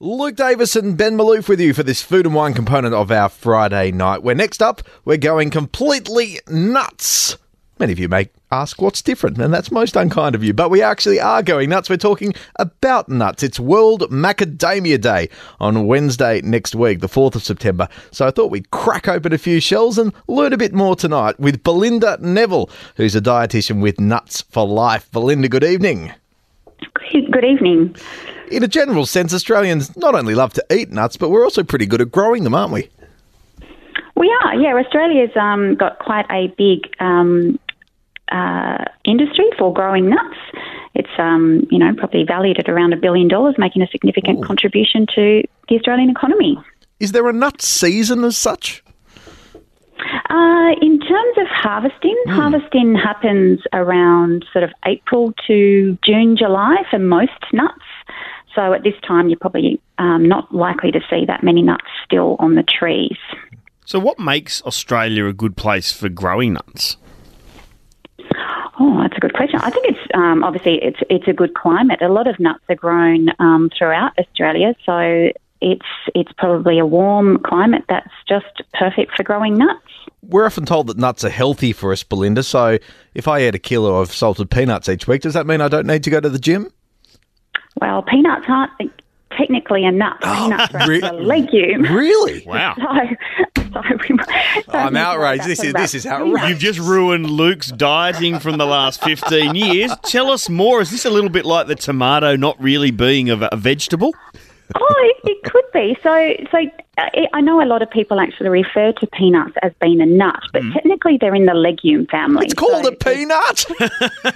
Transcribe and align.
Luke 0.00 0.36
Davis 0.36 0.76
and 0.76 0.96
Ben 0.96 1.18
Maloof 1.18 1.48
with 1.48 1.60
you 1.60 1.74
for 1.74 1.82
this 1.82 2.02
food 2.02 2.24
and 2.24 2.32
wine 2.32 2.54
component 2.54 2.94
of 2.94 3.10
our 3.10 3.28
Friday 3.28 3.90
night. 3.90 4.22
Where 4.22 4.32
next 4.32 4.62
up, 4.62 4.80
we're 5.04 5.16
going 5.16 5.50
completely 5.50 6.38
nuts. 6.46 7.36
Many 7.80 7.94
of 7.94 7.98
you 7.98 8.08
may 8.08 8.30
ask 8.52 8.80
what's 8.80 9.02
different, 9.02 9.38
and 9.38 9.52
that's 9.52 9.72
most 9.72 9.96
unkind 9.96 10.36
of 10.36 10.44
you, 10.44 10.54
but 10.54 10.70
we 10.70 10.82
actually 10.82 11.18
are 11.18 11.42
going 11.42 11.70
nuts. 11.70 11.90
We're 11.90 11.96
talking 11.96 12.32
about 12.60 13.08
nuts. 13.08 13.42
It's 13.42 13.58
World 13.58 14.02
Macadamia 14.02 15.00
Day 15.00 15.30
on 15.58 15.88
Wednesday 15.88 16.42
next 16.42 16.76
week, 16.76 17.00
the 17.00 17.08
4th 17.08 17.34
of 17.34 17.42
September. 17.42 17.88
So 18.12 18.24
I 18.24 18.30
thought 18.30 18.52
we'd 18.52 18.70
crack 18.70 19.08
open 19.08 19.32
a 19.32 19.38
few 19.38 19.58
shells 19.58 19.98
and 19.98 20.12
learn 20.28 20.52
a 20.52 20.56
bit 20.56 20.72
more 20.72 20.94
tonight 20.94 21.40
with 21.40 21.64
Belinda 21.64 22.18
Neville, 22.20 22.70
who's 22.94 23.16
a 23.16 23.20
dietitian 23.20 23.82
with 23.82 23.98
Nuts 23.98 24.42
for 24.42 24.64
Life. 24.64 25.10
Belinda, 25.10 25.48
good 25.48 25.64
evening. 25.64 26.12
Good 27.10 27.44
evening. 27.44 27.96
In 28.50 28.62
a 28.62 28.68
general 28.68 29.06
sense, 29.06 29.34
Australians 29.34 29.96
not 29.96 30.14
only 30.14 30.34
love 30.34 30.52
to 30.54 30.64
eat 30.70 30.90
nuts, 30.90 31.16
but 31.16 31.30
we're 31.30 31.44
also 31.44 31.62
pretty 31.62 31.86
good 31.86 32.00
at 32.00 32.10
growing 32.10 32.44
them, 32.44 32.54
aren't 32.54 32.72
we? 32.72 32.88
We 34.16 34.34
are, 34.42 34.54
yeah. 34.54 34.74
Australia's 34.74 35.30
um, 35.36 35.76
got 35.76 35.98
quite 35.98 36.26
a 36.30 36.48
big 36.58 36.92
um, 36.98 37.58
uh, 38.32 38.84
industry 39.04 39.44
for 39.58 39.72
growing 39.72 40.08
nuts. 40.08 40.38
It's, 40.94 41.08
um, 41.18 41.66
you 41.70 41.78
know, 41.78 41.94
probably 41.96 42.24
valued 42.24 42.58
at 42.58 42.68
around 42.68 42.92
a 42.92 42.96
billion 42.96 43.28
dollars, 43.28 43.54
making 43.58 43.82
a 43.82 43.86
significant 43.88 44.40
Ooh. 44.40 44.42
contribution 44.42 45.06
to 45.14 45.42
the 45.68 45.76
Australian 45.76 46.10
economy. 46.10 46.58
Is 46.98 47.12
there 47.12 47.28
a 47.28 47.32
nut 47.32 47.62
season 47.62 48.24
as 48.24 48.36
such? 48.36 48.82
Uh, 50.30 50.74
in 50.80 50.98
terms 51.00 51.38
of 51.38 51.46
harvesting, 51.48 52.16
mm. 52.26 52.34
harvesting 52.34 52.94
happens 52.94 53.60
around 53.72 54.44
sort 54.52 54.64
of 54.64 54.70
April 54.86 55.32
to 55.46 55.96
June, 56.04 56.36
July 56.36 56.76
for 56.90 56.98
most 56.98 57.32
nuts. 57.52 57.84
So 58.58 58.72
at 58.72 58.82
this 58.82 58.94
time, 59.06 59.28
you're 59.28 59.38
probably 59.38 59.80
um, 59.98 60.26
not 60.26 60.52
likely 60.52 60.90
to 60.90 61.00
see 61.08 61.24
that 61.26 61.44
many 61.44 61.62
nuts 61.62 61.84
still 62.04 62.34
on 62.40 62.56
the 62.56 62.64
trees. 62.64 63.16
So, 63.84 64.00
what 64.00 64.18
makes 64.18 64.60
Australia 64.62 65.26
a 65.26 65.32
good 65.32 65.56
place 65.56 65.92
for 65.92 66.08
growing 66.08 66.54
nuts? 66.54 66.96
Oh, 68.80 68.98
that's 69.00 69.16
a 69.16 69.20
good 69.20 69.34
question. 69.34 69.60
I 69.60 69.70
think 69.70 69.86
it's 69.86 70.10
um, 70.12 70.42
obviously 70.42 70.82
it's 70.82 70.98
it's 71.08 71.28
a 71.28 71.32
good 71.32 71.54
climate. 71.54 72.02
A 72.02 72.08
lot 72.08 72.26
of 72.26 72.40
nuts 72.40 72.64
are 72.68 72.74
grown 72.74 73.28
um, 73.38 73.70
throughout 73.78 74.18
Australia, 74.18 74.74
so 74.84 75.30
it's 75.60 75.86
it's 76.16 76.32
probably 76.36 76.80
a 76.80 76.86
warm 76.86 77.38
climate 77.38 77.84
that's 77.88 78.10
just 78.28 78.62
perfect 78.74 79.14
for 79.14 79.22
growing 79.22 79.56
nuts. 79.56 79.86
We're 80.20 80.46
often 80.46 80.66
told 80.66 80.88
that 80.88 80.98
nuts 80.98 81.22
are 81.22 81.30
healthy 81.30 81.72
for 81.72 81.92
us, 81.92 82.02
Belinda. 82.02 82.42
So, 82.42 82.78
if 83.14 83.28
I 83.28 83.46
eat 83.46 83.54
a 83.54 83.60
kilo 83.60 84.00
of 84.00 84.12
salted 84.12 84.50
peanuts 84.50 84.88
each 84.88 85.06
week, 85.06 85.22
does 85.22 85.34
that 85.34 85.46
mean 85.46 85.60
I 85.60 85.68
don't 85.68 85.86
need 85.86 86.02
to 86.02 86.10
go 86.10 86.18
to 86.18 86.28
the 86.28 86.40
gym? 86.40 86.72
Well, 87.80 88.02
peanuts 88.02 88.46
aren't 88.48 88.72
technically 89.36 89.84
a 89.84 89.92
nut. 89.92 90.16
Oh, 90.22 90.48
peanuts 90.48 90.74
are 90.74 90.88
re- 90.88 91.00
a 91.00 91.12
legume. 91.12 91.82
Really? 91.82 92.44
Wow. 92.48 92.74
So, 93.68 93.82
so 94.64 94.72
I'm 94.72 94.96
outraged. 94.96 95.44
This 95.44 95.62
is 95.62 95.74
this 95.74 95.94
is 95.94 96.06
outrageous. 96.06 96.48
You've 96.48 96.58
just 96.58 96.78
ruined 96.78 97.28
Luke's 97.28 97.70
dieting 97.70 98.38
from 98.38 98.56
the 98.56 98.64
last 98.64 99.02
15 99.02 99.54
years. 99.54 99.92
Tell 100.04 100.30
us 100.30 100.48
more. 100.48 100.80
Is 100.80 100.90
this 100.90 101.04
a 101.04 101.10
little 101.10 101.28
bit 101.28 101.44
like 101.44 101.66
the 101.66 101.74
tomato 101.74 102.34
not 102.36 102.60
really 102.60 102.90
being 102.90 103.28
a, 103.28 103.48
a 103.52 103.56
vegetable? 103.56 104.14
oh, 104.74 105.12
it, 105.24 105.30
it, 105.30 105.42
could 105.44 105.64
be. 105.72 105.96
So, 106.02 106.34
so 106.50 106.58
I 107.32 107.40
know 107.40 107.62
a 107.62 107.66
lot 107.66 107.82
of 107.82 107.90
people 107.90 108.20
actually 108.20 108.48
refer 108.48 108.92
to 108.92 109.06
peanuts 109.06 109.54
as 109.62 109.72
being 109.80 110.00
a 110.00 110.06
nut, 110.06 110.40
but 110.52 110.62
mm. 110.62 110.72
technically 110.72 111.16
they're 111.16 111.34
in 111.34 111.46
the 111.46 111.54
legume 111.54 112.06
family. 112.06 112.46
It's 112.46 112.54
called 112.54 112.84
so, 112.84 112.92
a 112.92 112.96
peanut. 112.96 113.66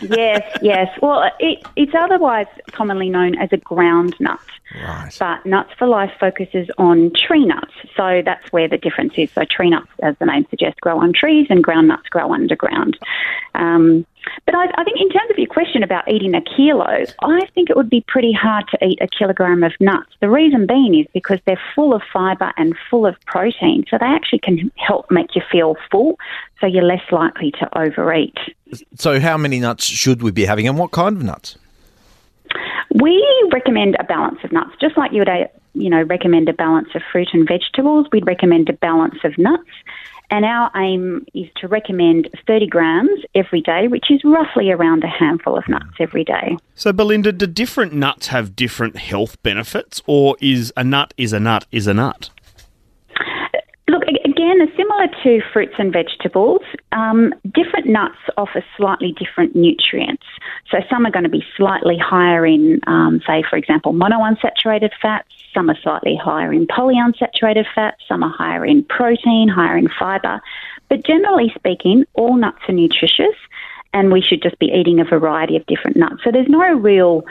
yes, 0.02 0.58
yes. 0.62 0.98
Well, 1.00 1.30
it, 1.40 1.64
it's 1.76 1.92
otherwise 1.94 2.46
commonly 2.70 3.10
known 3.10 3.36
as 3.36 3.52
a 3.52 3.56
ground 3.56 4.14
nut. 4.20 4.40
Right. 4.74 5.14
But 5.18 5.44
Nuts 5.44 5.70
for 5.78 5.86
Life 5.86 6.12
focuses 6.18 6.68
on 6.78 7.12
tree 7.14 7.44
nuts, 7.44 7.72
so 7.96 8.22
that's 8.24 8.50
where 8.52 8.68
the 8.68 8.78
difference 8.78 9.14
is. 9.16 9.30
So 9.32 9.42
tree 9.44 9.70
nuts, 9.70 9.90
as 10.02 10.16
the 10.18 10.26
name 10.26 10.46
suggests, 10.48 10.80
grow 10.80 10.98
on 10.98 11.12
trees, 11.12 11.46
and 11.50 11.62
ground 11.62 11.88
nuts 11.88 12.08
grow 12.08 12.32
underground. 12.32 12.98
Um, 13.54 14.06
but 14.46 14.54
I, 14.54 14.66
I, 14.76 14.84
think 14.84 15.00
in 15.00 15.08
terms 15.10 15.30
of 15.30 15.38
your 15.38 15.48
question 15.48 15.82
about 15.82 16.08
eating 16.10 16.34
a 16.34 16.40
kilo, 16.40 17.04
I 17.22 17.46
think 17.54 17.70
it 17.70 17.76
would 17.76 17.90
be 17.90 18.04
pretty 18.06 18.32
hard 18.32 18.66
to 18.68 18.84
eat 18.84 18.98
a 19.00 19.08
kilogram 19.08 19.62
of 19.62 19.72
nuts. 19.80 20.10
The 20.20 20.30
reason 20.30 20.66
being 20.66 20.98
is 20.98 21.06
because 21.12 21.38
they're 21.44 21.60
full 21.74 21.94
of 21.94 22.02
fibre 22.12 22.51
and 22.56 22.74
full 22.90 23.06
of 23.06 23.16
protein, 23.26 23.84
so 23.90 23.98
they 23.98 24.06
actually 24.06 24.38
can 24.38 24.70
help 24.76 25.10
make 25.10 25.34
you 25.34 25.42
feel 25.50 25.76
full, 25.90 26.18
so 26.60 26.66
you're 26.66 26.84
less 26.84 27.02
likely 27.10 27.50
to 27.52 27.78
overeat. 27.78 28.36
So, 28.96 29.20
how 29.20 29.36
many 29.36 29.60
nuts 29.60 29.84
should 29.84 30.22
we 30.22 30.30
be 30.30 30.44
having, 30.44 30.66
and 30.68 30.78
what 30.78 30.90
kind 30.90 31.16
of 31.16 31.22
nuts? 31.22 31.56
We 32.94 33.24
recommend 33.52 33.96
a 33.98 34.04
balance 34.04 34.38
of 34.44 34.52
nuts, 34.52 34.72
just 34.80 34.96
like 34.96 35.12
you 35.12 35.20
would, 35.20 35.28
uh, 35.28 35.46
you 35.74 35.88
know, 35.88 36.02
recommend 36.02 36.48
a 36.48 36.52
balance 36.52 36.88
of 36.94 37.02
fruit 37.10 37.28
and 37.32 37.48
vegetables. 37.48 38.06
We'd 38.12 38.26
recommend 38.26 38.68
a 38.68 38.74
balance 38.74 39.18
of 39.24 39.38
nuts. 39.38 39.68
And 40.32 40.46
our 40.46 40.70
aim 40.76 41.26
is 41.34 41.46
to 41.56 41.68
recommend 41.68 42.30
30 42.46 42.66
grams 42.66 43.20
every 43.34 43.60
day, 43.60 43.86
which 43.86 44.10
is 44.10 44.22
roughly 44.24 44.70
around 44.70 45.04
a 45.04 45.06
handful 45.06 45.58
of 45.58 45.68
nuts 45.68 45.92
every 46.00 46.24
day. 46.24 46.56
So, 46.74 46.90
Belinda, 46.90 47.32
do 47.32 47.46
different 47.46 47.92
nuts 47.92 48.28
have 48.28 48.56
different 48.56 48.96
health 48.96 49.40
benefits, 49.42 50.00
or 50.06 50.36
is 50.40 50.72
a 50.74 50.84
nut 50.84 51.12
is 51.18 51.34
a 51.34 51.40
nut 51.40 51.66
is 51.70 51.86
a 51.86 51.92
nut? 51.92 52.30
Again, 54.52 54.70
similar 54.76 55.06
to 55.22 55.40
fruits 55.52 55.74
and 55.78 55.92
vegetables, 55.92 56.60
um, 56.92 57.34
different 57.54 57.86
nuts 57.86 58.18
offer 58.36 58.62
slightly 58.76 59.12
different 59.12 59.56
nutrients. 59.56 60.24
So 60.70 60.78
some 60.90 61.06
are 61.06 61.10
going 61.10 61.24
to 61.24 61.30
be 61.30 61.44
slightly 61.56 61.96
higher 61.96 62.44
in, 62.44 62.80
um, 62.86 63.22
say, 63.26 63.42
for 63.48 63.56
example, 63.56 63.94
monounsaturated 63.94 64.90
fats. 65.00 65.28
Some 65.54 65.70
are 65.70 65.78
slightly 65.82 66.16
higher 66.16 66.52
in 66.52 66.66
polyunsaturated 66.66 67.64
fats. 67.74 68.02
Some 68.06 68.22
are 68.22 68.30
higher 68.30 68.64
in 68.66 68.84
protein, 68.84 69.48
higher 69.48 69.76
in 69.76 69.88
fibre. 69.98 70.40
But 70.88 71.04
generally 71.04 71.52
speaking, 71.54 72.04
all 72.14 72.36
nuts 72.36 72.60
are 72.68 72.74
nutritious 72.74 73.36
and 73.94 74.12
we 74.12 74.20
should 74.20 74.42
just 74.42 74.58
be 74.58 74.66
eating 74.66 75.00
a 75.00 75.04
variety 75.04 75.56
of 75.56 75.64
different 75.66 75.96
nuts. 75.96 76.24
So 76.24 76.30
there's 76.30 76.48
no 76.48 76.74
real 76.74 77.24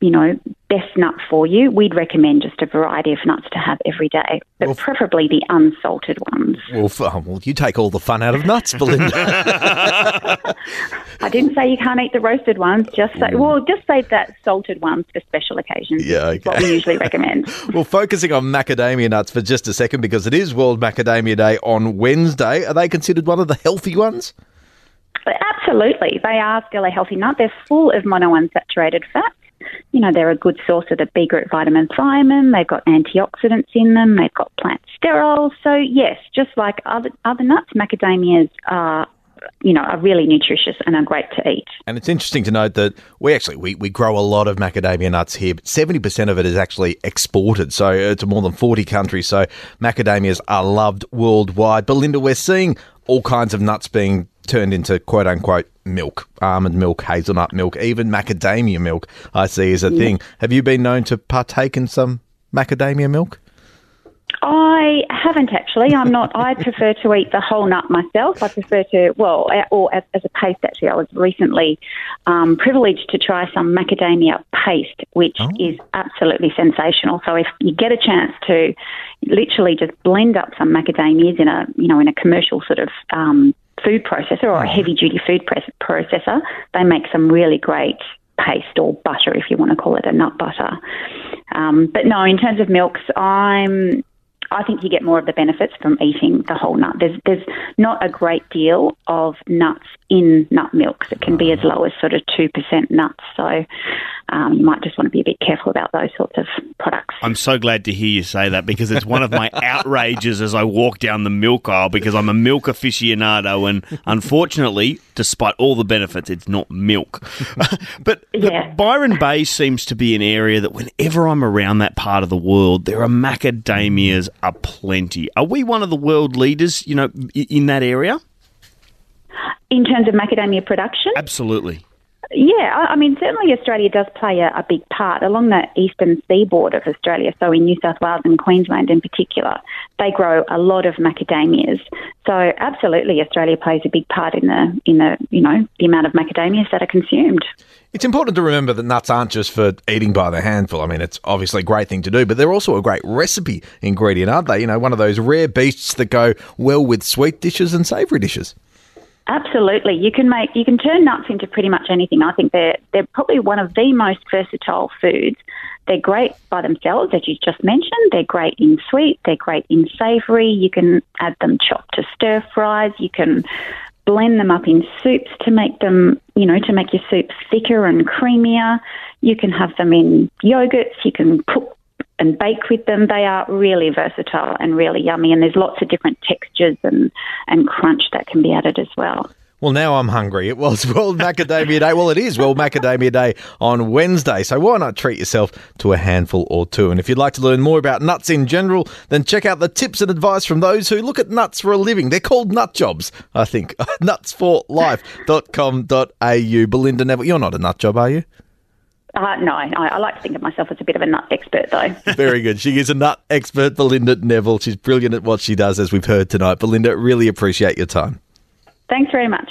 you 0.00 0.10
know, 0.10 0.38
best 0.68 0.94
nut 0.96 1.14
for 1.30 1.46
you, 1.46 1.70
we'd 1.70 1.94
recommend 1.94 2.42
just 2.42 2.60
a 2.60 2.66
variety 2.66 3.12
of 3.12 3.18
nuts 3.24 3.46
to 3.52 3.58
have 3.58 3.78
every 3.86 4.08
day, 4.10 4.40
but 4.58 4.68
well, 4.68 4.74
preferably 4.74 5.26
the 5.26 5.42
unsalted 5.48 6.18
ones. 6.32 6.58
Well, 6.72 6.92
oh, 7.00 7.22
well, 7.24 7.40
you 7.44 7.54
take 7.54 7.78
all 7.78 7.88
the 7.88 8.00
fun 8.00 8.22
out 8.22 8.34
of 8.34 8.44
nuts, 8.44 8.74
Belinda. 8.74 9.10
I 11.20 11.28
didn't 11.30 11.54
say 11.54 11.70
you 11.70 11.78
can't 11.78 11.98
eat 12.00 12.12
the 12.12 12.20
roasted 12.20 12.58
ones. 12.58 12.88
Just 12.94 13.14
say, 13.14 13.30
mm. 13.30 13.38
well, 13.38 13.64
just 13.64 13.86
save 13.86 14.08
that 14.10 14.34
salted 14.44 14.82
ones 14.82 15.06
for 15.12 15.20
special 15.20 15.56
occasions. 15.56 16.04
Yeah, 16.04 16.26
okay. 16.26 16.50
what 16.50 16.62
we 16.62 16.74
usually 16.74 16.98
recommend. 16.98 17.46
well, 17.72 17.84
focusing 17.84 18.32
on 18.32 18.44
macadamia 18.44 19.08
nuts 19.08 19.30
for 19.30 19.40
just 19.40 19.66
a 19.68 19.72
second, 19.72 20.02
because 20.02 20.26
it 20.26 20.34
is 20.34 20.54
World 20.54 20.78
Macadamia 20.78 21.36
Day 21.36 21.58
on 21.62 21.96
Wednesday. 21.96 22.66
Are 22.66 22.74
they 22.74 22.88
considered 22.88 23.26
one 23.26 23.40
of 23.40 23.48
the 23.48 23.54
healthy 23.54 23.96
ones? 23.96 24.34
Absolutely. 25.26 26.20
They 26.22 26.38
are 26.38 26.62
still 26.68 26.84
a 26.84 26.90
healthy 26.90 27.16
nut. 27.16 27.36
They're 27.38 27.52
full 27.66 27.90
of 27.90 28.04
monounsaturated 28.04 29.02
fats 29.12 29.34
you 29.92 30.00
know, 30.00 30.10
they're 30.12 30.30
a 30.30 30.36
good 30.36 30.58
source 30.66 30.86
of 30.90 30.98
the 30.98 31.06
B 31.14 31.26
group 31.26 31.50
vitamin 31.50 31.88
thiamine. 31.88 32.52
They've 32.52 32.66
got 32.66 32.84
antioxidants 32.86 33.68
in 33.74 33.94
them. 33.94 34.16
They've 34.16 34.34
got 34.34 34.52
plant 34.60 34.80
sterols. 35.02 35.52
So 35.62 35.74
yes, 35.74 36.18
just 36.34 36.50
like 36.56 36.80
other 36.86 37.10
other 37.24 37.44
nuts, 37.44 37.72
macadamias 37.74 38.50
are 38.68 39.06
you 39.62 39.72
know, 39.72 39.82
are 39.82 39.98
really 39.98 40.26
nutritious 40.26 40.76
and 40.86 40.96
are 40.96 41.02
great 41.02 41.26
to 41.36 41.48
eat. 41.48 41.66
And 41.86 41.96
it's 41.96 42.08
interesting 42.08 42.44
to 42.44 42.50
note 42.50 42.74
that 42.74 42.94
we 43.20 43.34
actually 43.34 43.56
we, 43.56 43.74
we 43.74 43.88
grow 43.88 44.18
a 44.18 44.20
lot 44.20 44.48
of 44.48 44.56
macadamia 44.56 45.10
nuts 45.10 45.34
here, 45.34 45.54
but 45.54 45.66
seventy 45.66 45.98
percent 45.98 46.30
of 46.30 46.38
it 46.38 46.46
is 46.46 46.56
actually 46.56 46.98
exported, 47.04 47.72
so 47.72 47.88
uh, 47.88 48.14
to 48.14 48.26
more 48.26 48.42
than 48.42 48.52
forty 48.52 48.84
countries. 48.84 49.26
So 49.26 49.46
macadamias 49.80 50.40
are 50.48 50.64
loved 50.64 51.04
worldwide. 51.12 51.86
Belinda, 51.86 52.20
we're 52.20 52.34
seeing 52.34 52.76
all 53.06 53.22
kinds 53.22 53.54
of 53.54 53.60
nuts 53.60 53.88
being 53.88 54.28
turned 54.46 54.72
into 54.74 54.98
quote 54.98 55.26
unquote 55.26 55.68
milk, 55.84 56.28
almond 56.42 56.74
milk, 56.74 57.02
hazelnut 57.02 57.52
milk, 57.52 57.76
even 57.76 58.08
macadamia 58.08 58.80
milk, 58.80 59.08
I 59.34 59.46
see 59.46 59.72
is 59.72 59.84
a 59.84 59.92
yeah. 59.92 59.98
thing. 59.98 60.20
Have 60.38 60.52
you 60.52 60.62
been 60.62 60.82
known 60.82 61.04
to 61.04 61.18
partake 61.18 61.76
in 61.76 61.86
some 61.86 62.20
macadamia 62.52 63.10
milk? 63.10 63.40
I 64.48 65.02
haven't 65.10 65.52
actually. 65.52 65.92
I'm 65.92 66.12
not. 66.12 66.30
I 66.36 66.54
prefer 66.54 66.94
to 67.02 67.14
eat 67.14 67.32
the 67.32 67.40
whole 67.40 67.66
nut 67.66 67.90
myself. 67.90 68.44
I 68.44 68.48
prefer 68.48 68.84
to, 68.92 69.12
well, 69.16 69.50
or 69.72 69.92
as, 69.92 70.04
a 70.14 70.28
paste 70.28 70.60
actually. 70.62 70.88
I 70.88 70.94
was 70.94 71.08
recently 71.14 71.80
um, 72.26 72.56
privileged 72.56 73.08
to 73.08 73.18
try 73.18 73.50
some 73.52 73.74
macadamia 73.74 74.44
paste, 74.64 75.02
which 75.14 75.36
oh. 75.40 75.50
is 75.58 75.76
absolutely 75.94 76.52
sensational. 76.54 77.20
So 77.26 77.34
if 77.34 77.48
you 77.58 77.74
get 77.74 77.90
a 77.90 77.96
chance 77.96 78.32
to 78.46 78.72
literally 79.24 79.74
just 79.74 80.00
blend 80.04 80.36
up 80.36 80.50
some 80.56 80.68
macadamias 80.68 81.40
in 81.40 81.48
a, 81.48 81.66
you 81.74 81.88
know, 81.88 81.98
in 81.98 82.06
a 82.06 82.14
commercial 82.14 82.62
sort 82.68 82.78
of 82.78 82.88
um, 83.10 83.52
food 83.82 84.04
processor 84.04 84.44
or 84.44 84.62
a 84.62 84.68
heavy 84.68 84.94
duty 84.94 85.20
food 85.26 85.44
processor, 85.82 86.40
they 86.72 86.84
make 86.84 87.02
some 87.10 87.32
really 87.32 87.58
great 87.58 87.98
paste 88.38 88.78
or 88.78 88.94
butter, 89.04 89.34
if 89.34 89.50
you 89.50 89.56
want 89.56 89.72
to 89.72 89.76
call 89.76 89.96
it 89.96 90.06
a 90.06 90.12
nut 90.12 90.38
butter. 90.38 90.78
Um, 91.52 91.86
but 91.92 92.06
no, 92.06 92.22
in 92.22 92.38
terms 92.38 92.60
of 92.60 92.68
milks, 92.68 93.00
I'm 93.16 94.04
I 94.56 94.62
think 94.62 94.82
you 94.82 94.88
get 94.88 95.02
more 95.02 95.18
of 95.18 95.26
the 95.26 95.34
benefits 95.34 95.74
from 95.82 95.98
eating 96.00 96.42
the 96.48 96.54
whole 96.54 96.76
nut. 96.76 96.96
There's 96.98 97.20
there's 97.26 97.44
not 97.76 98.02
a 98.02 98.08
great 98.08 98.48
deal 98.48 98.96
of 99.06 99.34
nuts 99.46 99.86
in 100.08 100.46
nut 100.50 100.72
milks. 100.72 101.08
It 101.10 101.20
can 101.20 101.36
be 101.36 101.52
as 101.52 101.58
low 101.62 101.84
as 101.84 101.92
sort 102.00 102.12
of 102.12 102.22
2% 102.38 102.90
nuts. 102.90 103.24
So 103.36 103.64
um, 104.28 104.54
you 104.54 104.64
might 104.64 104.82
just 104.82 104.98
want 104.98 105.06
to 105.06 105.10
be 105.10 105.20
a 105.20 105.24
bit 105.24 105.38
careful 105.40 105.70
about 105.70 105.90
those 105.92 106.10
sorts 106.16 106.36
of 106.36 106.46
products. 106.78 107.14
I'm 107.22 107.34
so 107.34 107.58
glad 107.58 107.84
to 107.86 107.92
hear 107.92 108.08
you 108.08 108.22
say 108.22 108.48
that 108.48 108.66
because 108.66 108.90
it's 108.90 109.06
one 109.06 109.22
of 109.22 109.30
my 109.30 109.50
outrages 109.54 110.40
as 110.40 110.54
I 110.54 110.64
walk 110.64 110.98
down 110.98 111.24
the 111.24 111.30
milk 111.30 111.68
aisle 111.68 111.88
because 111.88 112.14
I'm 112.14 112.28
a 112.28 112.34
milk 112.34 112.64
aficionado 112.64 113.68
and 113.68 113.84
unfortunately, 114.06 115.00
despite 115.14 115.54
all 115.58 115.74
the 115.74 115.84
benefits, 115.84 116.30
it's 116.30 116.48
not 116.48 116.70
milk. 116.70 117.22
but, 118.00 118.24
Yeah. 118.32 118.72
Byron 118.74 119.18
Bay 119.18 119.44
seems 119.44 119.84
to 119.86 119.94
be 119.94 120.14
an 120.14 120.22
area 120.22 120.60
that 120.60 120.72
whenever 120.72 121.28
I'm 121.28 121.44
around 121.44 121.78
that 121.78 121.96
part 121.96 122.22
of 122.22 122.28
the 122.28 122.36
world, 122.36 122.84
there 122.84 123.02
are 123.02 123.08
macadamias 123.08 124.28
aplenty. 124.42 125.28
Are 125.36 125.44
we 125.44 125.64
one 125.64 125.82
of 125.82 125.90
the 125.90 125.96
world 125.96 126.36
leaders, 126.36 126.86
you 126.86 126.94
know, 126.94 127.10
in 127.34 127.66
that 127.66 127.82
area? 127.82 128.20
In 129.76 129.84
terms 129.84 130.08
of 130.08 130.14
macadamia 130.14 130.64
production, 130.64 131.12
Absolutely. 131.16 131.84
Yeah, 132.30 132.72
I 132.74 132.92
I 132.92 132.96
mean, 132.96 133.14
certainly 133.20 133.52
Australia 133.52 133.90
does 133.90 134.06
play 134.14 134.40
a, 134.40 134.48
a 134.48 134.64
big 134.66 134.80
part 134.88 135.22
along 135.22 135.50
the 135.50 135.68
eastern 135.76 136.22
seaboard 136.26 136.72
of 136.72 136.82
Australia. 136.86 137.34
So 137.38 137.52
in 137.52 137.66
New 137.66 137.76
South 137.82 137.98
Wales 138.00 138.22
and 138.24 138.38
Queensland 138.38 138.88
in 138.90 139.02
particular, 139.02 139.60
they 139.98 140.10
grow 140.10 140.44
a 140.48 140.56
lot 140.56 140.86
of 140.86 140.94
macadamias. 140.94 141.78
So 142.26 142.52
absolutely, 142.56 143.20
Australia 143.20 143.58
plays 143.58 143.82
a 143.84 143.90
big 143.90 144.08
part 144.08 144.34
in 144.34 144.46
the 144.46 144.80
in 144.86 144.96
the 144.96 145.18
you 145.28 145.42
know 145.42 145.68
the 145.78 145.84
amount 145.84 146.06
of 146.06 146.14
macadamias 146.14 146.70
that 146.72 146.80
are 146.80 146.86
consumed. 146.86 147.44
It's 147.92 148.04
important 148.04 148.34
to 148.36 148.42
remember 148.42 148.72
that 148.72 148.82
nuts 148.82 149.10
aren't 149.10 149.30
just 149.30 149.50
for 149.50 149.74
eating 149.86 150.14
by 150.14 150.30
the 150.30 150.40
handful. 150.40 150.80
I 150.80 150.86
mean, 150.86 151.02
it's 151.02 151.20
obviously 151.24 151.60
a 151.60 151.64
great 151.64 151.88
thing 151.88 152.00
to 152.02 152.10
do, 152.10 152.24
but 152.24 152.38
they're 152.38 152.52
also 152.52 152.78
a 152.78 152.82
great 152.82 153.02
recipe 153.04 153.62
ingredient, 153.82 154.30
aren't 154.30 154.48
they? 154.48 154.60
You 154.60 154.66
know, 154.66 154.78
one 154.78 154.92
of 154.92 154.98
those 154.98 155.18
rare 155.18 155.48
beasts 155.48 155.94
that 155.94 156.06
go 156.06 156.32
well 156.56 156.84
with 156.84 157.02
sweet 157.02 157.42
dishes 157.42 157.74
and 157.74 157.86
savoury 157.86 158.20
dishes. 158.20 158.54
Absolutely, 159.28 159.94
you 159.94 160.12
can 160.12 160.28
make 160.28 160.50
you 160.54 160.64
can 160.64 160.78
turn 160.78 161.04
nuts 161.04 161.24
into 161.28 161.48
pretty 161.48 161.68
much 161.68 161.86
anything. 161.90 162.22
I 162.22 162.32
think 162.32 162.52
they're 162.52 162.76
they're 162.92 163.06
probably 163.12 163.40
one 163.40 163.58
of 163.58 163.74
the 163.74 163.92
most 163.92 164.20
versatile 164.30 164.90
foods. 165.00 165.36
They're 165.88 166.00
great 166.00 166.32
by 166.48 166.62
themselves, 166.62 167.12
as 167.12 167.26
you 167.26 167.36
just 167.44 167.62
mentioned. 167.62 168.10
They're 168.12 168.22
great 168.22 168.54
in 168.58 168.78
sweet. 168.88 169.18
They're 169.24 169.36
great 169.36 169.66
in 169.68 169.88
savoury. 169.98 170.48
You 170.48 170.70
can 170.70 171.02
add 171.20 171.36
them 171.40 171.58
chopped 171.58 171.94
to 171.94 172.04
stir 172.14 172.44
fries. 172.54 172.92
You 172.98 173.10
can 173.10 173.44
blend 174.04 174.38
them 174.38 174.52
up 174.52 174.66
in 174.68 174.86
soups 175.02 175.30
to 175.40 175.50
make 175.50 175.78
them, 175.80 176.20
you 176.36 176.46
know, 176.46 176.60
to 176.60 176.72
make 176.72 176.92
your 176.92 177.02
soup 177.10 177.30
thicker 177.50 177.84
and 177.84 178.06
creamier. 178.06 178.78
You 179.20 179.36
can 179.36 179.50
have 179.50 179.76
them 179.76 179.92
in 179.92 180.30
yogurts. 180.44 181.04
You 181.04 181.12
can 181.12 181.42
cook 181.44 181.75
and 182.26 182.38
bake 182.38 182.68
with 182.68 182.84
them. 182.86 183.06
They 183.06 183.24
are 183.24 183.46
really 183.48 183.90
versatile 183.90 184.56
and 184.58 184.76
really 184.76 185.00
yummy, 185.00 185.32
and 185.32 185.42
there's 185.42 185.56
lots 185.56 185.80
of 185.80 185.88
different 185.88 186.18
textures 186.22 186.76
and, 186.82 187.12
and 187.46 187.68
crunch 187.68 188.02
that 188.12 188.26
can 188.26 188.42
be 188.42 188.52
added 188.52 188.78
as 188.78 188.88
well. 188.96 189.30
Well, 189.60 189.72
now 189.72 189.94
I'm 189.94 190.08
hungry. 190.08 190.50
It 190.50 190.58
was 190.58 190.84
World 190.94 191.18
Macadamia 191.18 191.80
Day. 191.80 191.94
Well, 191.94 192.10
it 192.10 192.18
is 192.18 192.38
World 192.38 192.58
Macadamia 192.58 193.10
Day 193.10 193.34
on 193.58 193.90
Wednesday. 193.90 194.42
So 194.42 194.60
why 194.60 194.76
not 194.76 194.96
treat 194.96 195.18
yourself 195.18 195.50
to 195.78 195.94
a 195.94 195.96
handful 195.96 196.46
or 196.50 196.66
two? 196.66 196.90
And 196.90 197.00
if 197.00 197.08
you'd 197.08 197.16
like 197.16 197.32
to 197.34 197.40
learn 197.40 197.62
more 197.62 197.78
about 197.78 198.02
nuts 198.02 198.28
in 198.28 198.46
general, 198.46 198.86
then 199.08 199.24
check 199.24 199.46
out 199.46 199.58
the 199.58 199.70
tips 199.70 200.02
and 200.02 200.10
advice 200.10 200.44
from 200.44 200.60
those 200.60 200.90
who 200.90 201.00
look 201.00 201.18
at 201.18 201.30
nuts 201.30 201.62
for 201.62 201.72
a 201.72 201.78
living. 201.78 202.10
They're 202.10 202.20
called 202.20 202.52
nut 202.52 202.74
jobs, 202.74 203.10
I 203.34 203.46
think. 203.46 203.74
Nutsforlife.com.au. 204.02 206.66
Belinda 206.66 207.04
Neville, 207.06 207.24
you're 207.24 207.38
not 207.38 207.54
a 207.54 207.58
nut 207.58 207.78
job, 207.78 207.96
are 207.96 208.10
you? 208.10 208.24
Uh, 209.16 209.34
no, 209.36 209.52
I, 209.52 209.72
I 209.74 209.96
like 209.96 210.16
to 210.16 210.20
think 210.20 210.36
of 210.36 210.42
myself 210.42 210.68
as 210.70 210.76
a 210.78 210.84
bit 210.84 210.94
of 210.94 211.00
a 211.00 211.06
nut 211.06 211.26
expert, 211.30 211.70
though. 211.70 211.88
Very 212.12 212.42
good. 212.42 212.60
She 212.60 212.78
is 212.78 212.90
a 212.90 212.94
nut 212.94 213.22
expert, 213.30 213.74
Belinda 213.74 214.16
Neville. 214.16 214.58
She's 214.58 214.76
brilliant 214.76 215.14
at 215.14 215.22
what 215.22 215.40
she 215.40 215.54
does, 215.54 215.80
as 215.80 215.90
we've 215.90 216.04
heard 216.04 216.28
tonight. 216.28 216.58
Belinda, 216.58 216.94
really 216.96 217.26
appreciate 217.26 217.78
your 217.78 217.86
time. 217.86 218.20
Thanks 218.90 219.10
very 219.10 219.26
much. 219.26 219.50